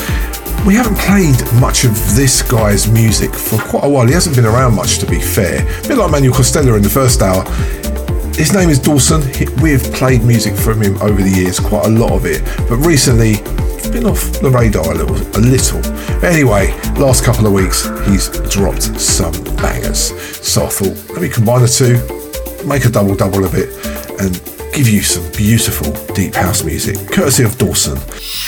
[0.67, 4.07] We haven't played much of this guy's music for quite a while.
[4.07, 5.63] He hasn't been around much, to be fair.
[5.63, 7.45] A bit like Manuel Costela in the first hour.
[8.37, 9.21] His name is Dwson.
[9.61, 12.77] We have played music from him over the years, quite a lot of it, but
[12.79, 13.37] recently
[13.91, 15.17] been off the radar a little.
[15.17, 15.85] A little.
[16.25, 20.11] Anyway, last couple of weeks he's dropped some bangers.
[20.47, 23.69] So I thought, let me combine the two, make a double double of it,
[24.21, 24.35] and
[24.75, 28.48] give you some beautiful deep house music, courtesy of Dwson.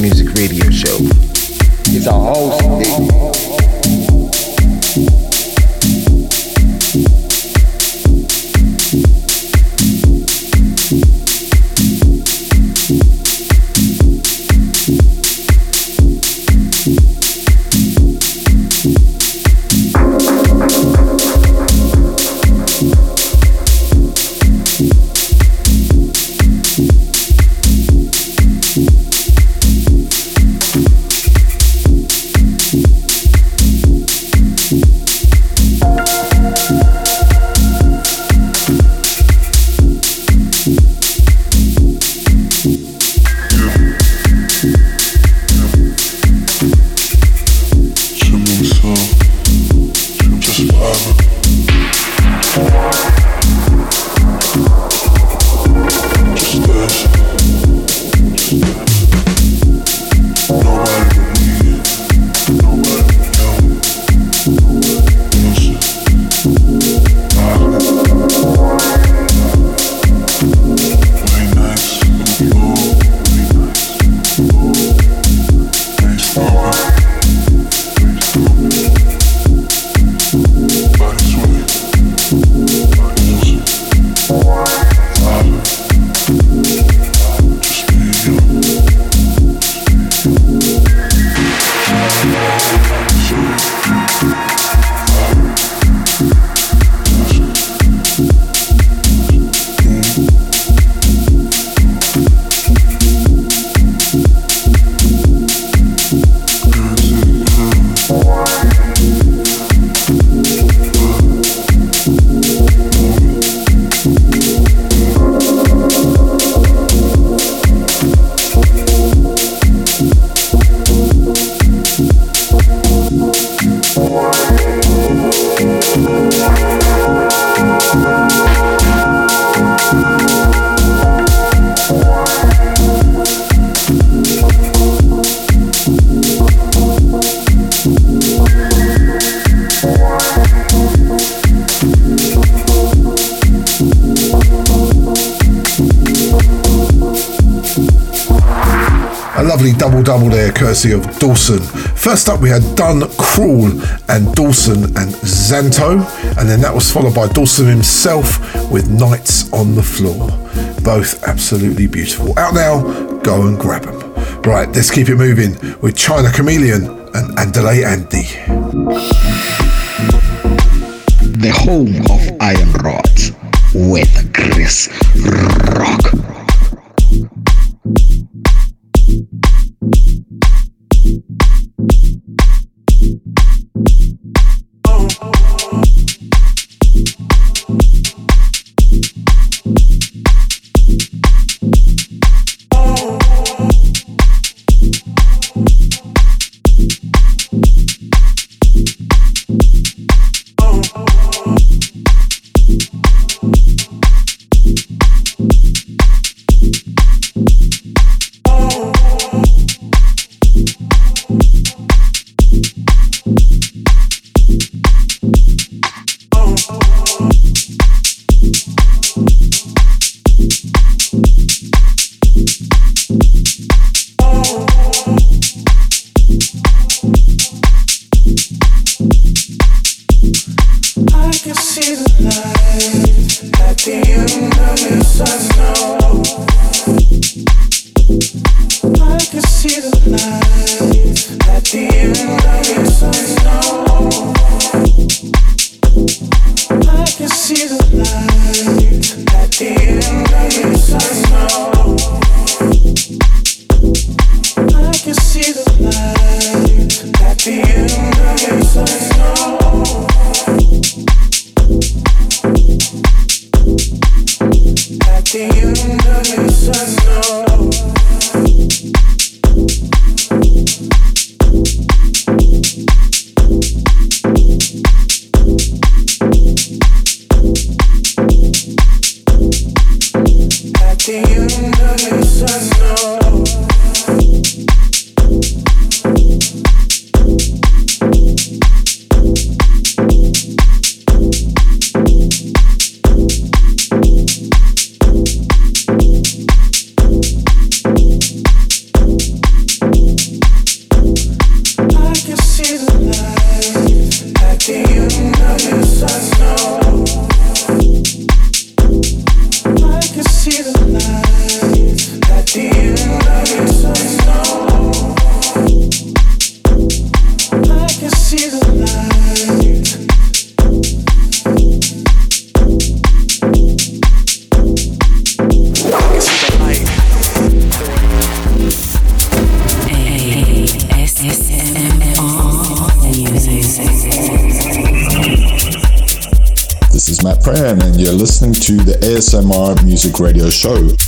[0.00, 0.23] Music
[151.44, 151.60] Dwson.
[151.98, 153.66] First up, we had Done Cruel
[154.08, 156.00] and Dwson and Xanto,
[156.38, 158.38] and then that was followed by Dwson himself
[158.70, 160.30] with Nights on the Floor.
[160.82, 162.38] Both absolutely beautiful.
[162.38, 162.82] Out now,
[163.18, 164.14] go and grab them.
[164.42, 166.84] Right, let's keep it moving with China Chameleon
[167.14, 168.24] and Andale Andy.
[171.40, 173.32] The home of Iron Rods
[173.74, 174.23] with
[281.56, 283.23] Yes, I know.
[339.34, 341.03] ASMR Music Radio Show.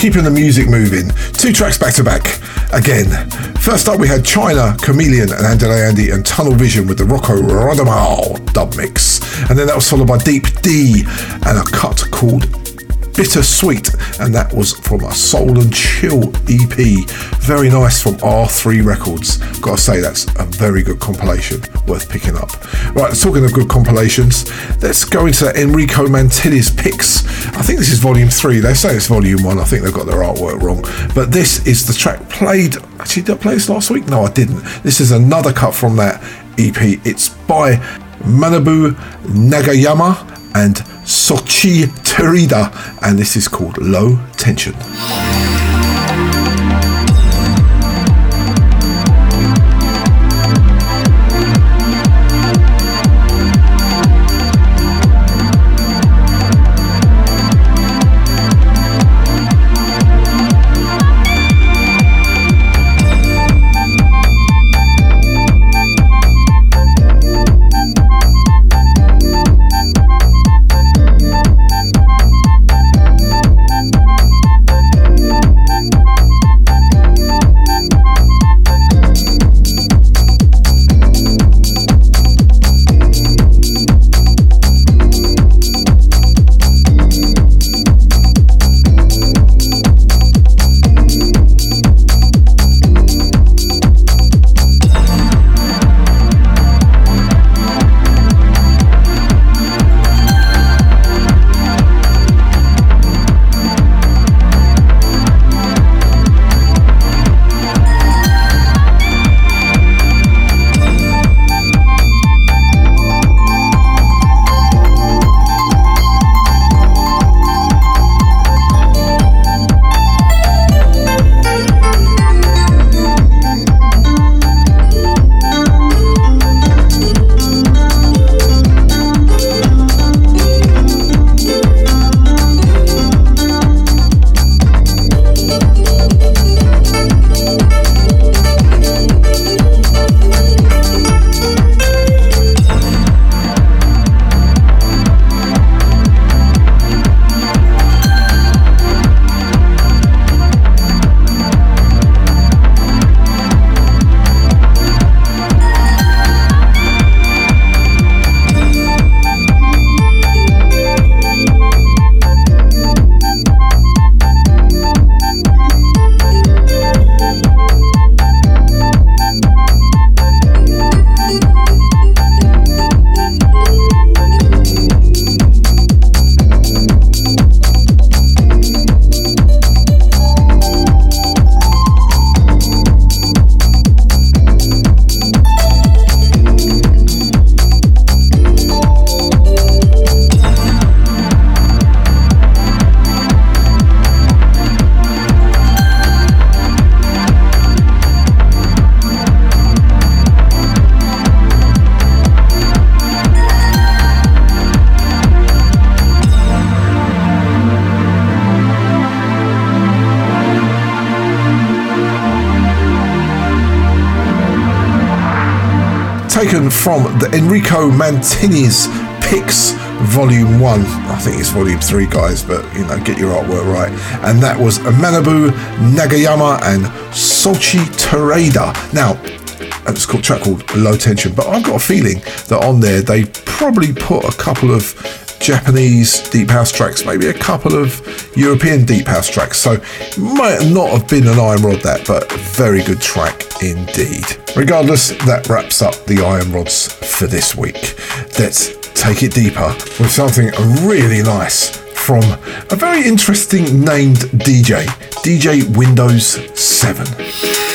[0.00, 1.10] Keeping the music moving.
[1.34, 2.24] Two tracks back to back.
[2.72, 3.28] Again.
[3.56, 7.36] First up, we had China, Chameleon, and Andale Andy, and Tunnel Vision with the Rocco
[7.36, 9.20] Rodamaal dub mix.
[9.50, 11.04] And then that was followed by Deep D
[11.44, 12.46] and a cut called
[13.12, 17.06] Bittersweet, and that was from a Soul and Chill EP.
[17.40, 19.36] Very nice from R3 Records.
[19.60, 21.60] Gotta say, that's a very good compilation,
[21.90, 22.50] worth picking up.
[22.94, 24.48] Right, talking of good compilations,
[24.80, 27.26] let's go into Enrico Mantini's picks.
[27.48, 28.60] I think this is volume three.
[28.60, 29.58] They say it's volume one.
[29.58, 30.82] I think they've got their artwork wrong.
[31.14, 32.76] But this is the track played.
[32.98, 34.06] Actually, did I play this last week?
[34.06, 34.62] No, I didn't.
[34.82, 36.22] This is another cut from that
[36.58, 37.04] EP.
[37.04, 37.76] It's by
[38.22, 38.92] Manabu
[39.24, 42.72] Nagayama and Soichi Terada,
[43.02, 44.74] and this is called Low Tension.
[217.60, 218.86] Enrico Mantini's
[219.22, 219.72] Picks
[220.14, 220.80] Volume 1.
[220.80, 223.90] I think it's Volume 3, guys, but you know, get your artwork right.
[224.24, 225.50] And that was Manabu
[225.94, 228.72] Nagayama and Soichi Terada.
[228.94, 229.20] Now,
[229.86, 233.26] it's called track called Low Tension, but I've got a feeling that on there they
[233.44, 234.94] probably put a couple of
[235.40, 238.00] Japanese deep house tracks, maybe a couple of
[238.36, 239.58] European deep house tracks.
[239.58, 244.24] So it might not have been an Iron Rod that, but very good track indeed.
[244.56, 247.98] Regardless, that wraps up the Iron Rods for this week.
[248.38, 249.68] Let's take it deeper
[249.98, 250.46] with something
[250.88, 252.22] really nice from
[252.70, 254.86] a very interesting named DJ,
[255.22, 256.24] DJ Windows
[256.58, 257.69] 7.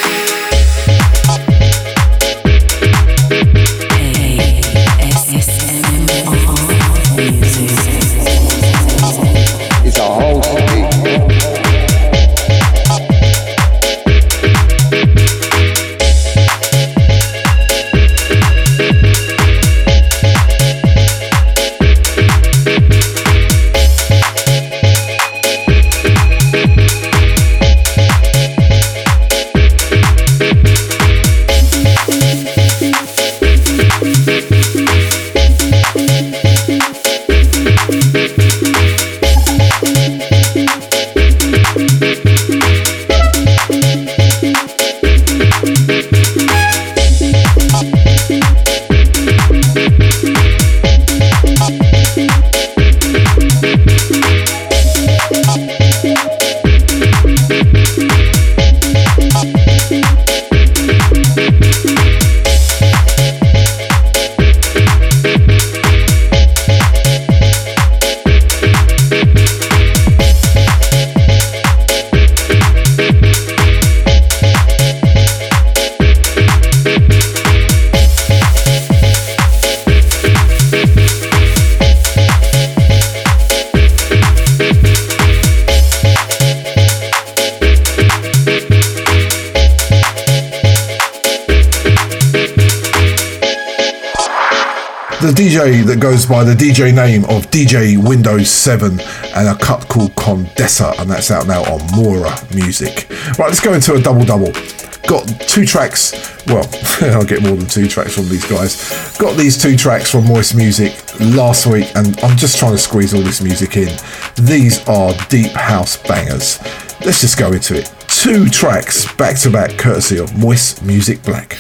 [95.56, 101.00] That goes by the DJ name of DJ Windows 7 and a cut called Condessa,
[101.00, 103.10] and that's out now on Mora Music.
[103.40, 104.52] Right, let's go into a double double.
[105.08, 106.12] Got two tracks,
[106.48, 106.70] well,
[107.16, 109.18] I'll get more than two tracks from these guys.
[109.18, 113.14] Got these two tracks from Moist Music last week, and I'm just trying to squeeze
[113.14, 113.98] all this music in.
[114.36, 116.62] These are deep house bangers.
[117.06, 117.94] Let's just go into it.
[118.10, 121.55] Two tracks back to back, courtesy of Moist Music Black.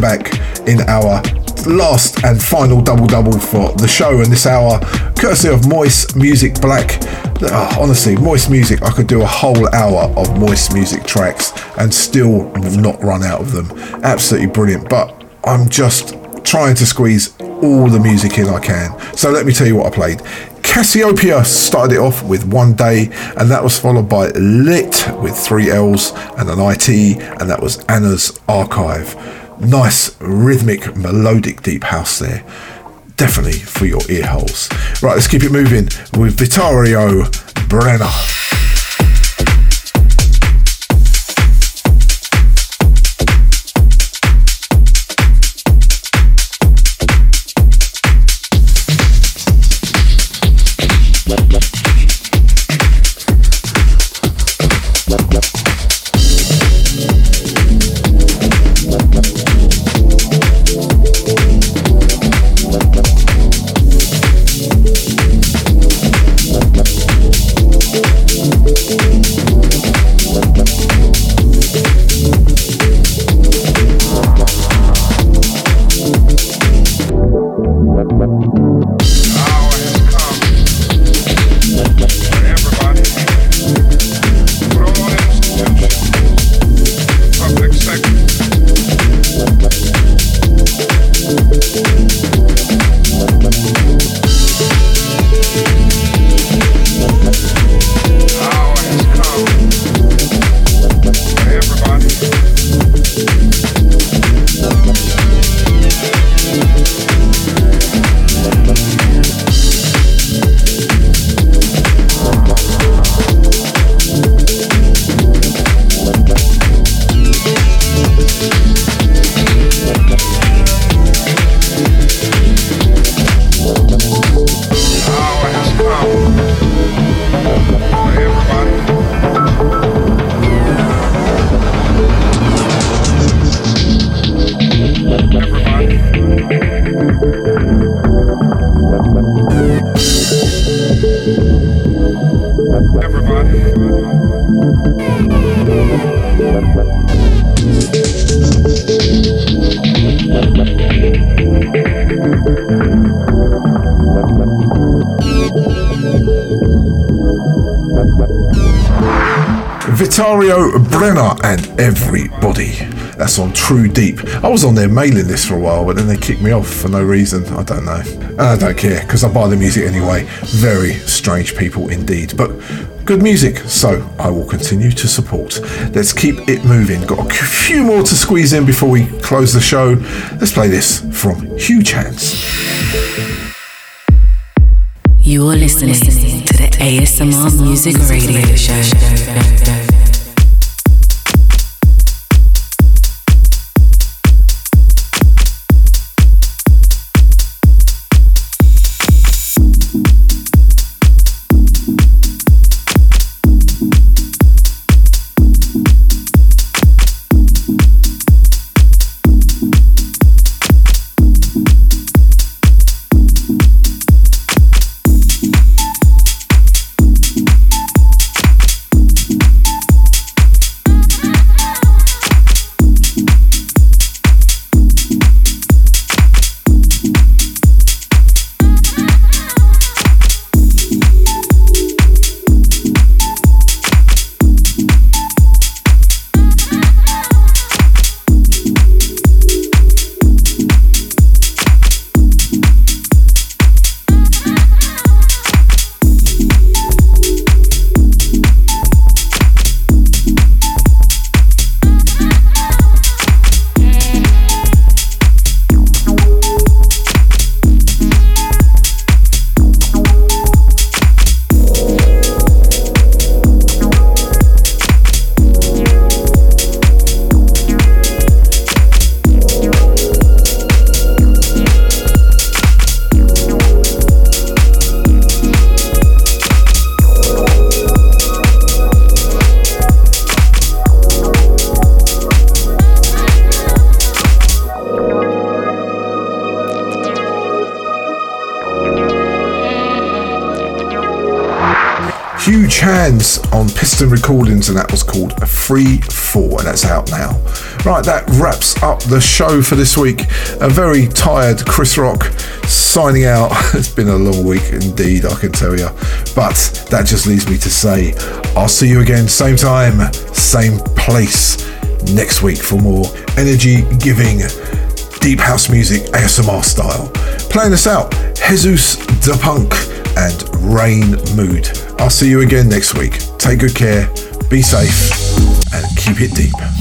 [0.00, 1.22] Back to back, in our
[1.66, 4.80] last and final double double for the show and this hour,
[5.18, 6.98] courtesy of Moist Music Black.
[7.42, 11.92] Oh, honestly, Moist Music, I could do a whole hour of Moist Music tracks and
[11.92, 12.50] still
[12.80, 13.70] not run out of them.
[14.02, 18.98] Absolutely brilliant, but I'm just trying to squeeze all the music in I can.
[19.16, 20.22] So let me tell you what I played.
[20.62, 25.70] Cassiopeia started it off with One Day, and that was followed by Lit with three
[25.70, 29.14] L's and an IT, and that was Anna's Archive.
[29.62, 32.44] Nice rhythmic, melodic deep house there.
[33.16, 34.68] Definitely for your ear holes.
[35.00, 35.84] Right, let's keep it moving
[36.18, 37.22] with Vittorio
[37.68, 38.41] Brena.
[164.72, 167.04] On their mailing list for a while, but then they kicked me off for no
[167.04, 167.44] reason.
[167.48, 168.00] I don't know.
[168.00, 170.24] And I don't care because I buy the music anyway.
[170.44, 172.34] Very strange people indeed.
[172.38, 172.48] But
[173.04, 175.60] good music, so I will continue to support.
[175.94, 177.02] Let's keep it moving.
[177.02, 179.98] Got a few more to squeeze in before we close the show.
[180.40, 182.32] Let's play this from HUGEhands.
[185.20, 189.81] You are listening to the ASMR Music Radio Show.
[294.12, 297.30] Recordings, and that was called a Free Fall, and that's out now.
[297.84, 300.20] Right, that wraps up the show for this week.
[300.60, 302.24] A very tired Chris Rock
[302.68, 303.50] signing out.
[303.74, 305.88] it's been a long week indeed, I can tell you.
[306.36, 308.14] But that just leaves me to say,
[308.54, 311.66] I'll see you again, same time, same place
[312.12, 313.06] next week for more
[313.38, 314.42] energy giving
[315.20, 317.08] deep house music, ASMR style.
[317.48, 319.72] Playing us out, Jesus the Punk
[320.18, 321.70] and Rain Mood.
[322.00, 323.21] I'll see you again next week.
[323.42, 324.08] Take good care,
[324.48, 325.10] be safe,
[325.74, 326.71] and keep it deep.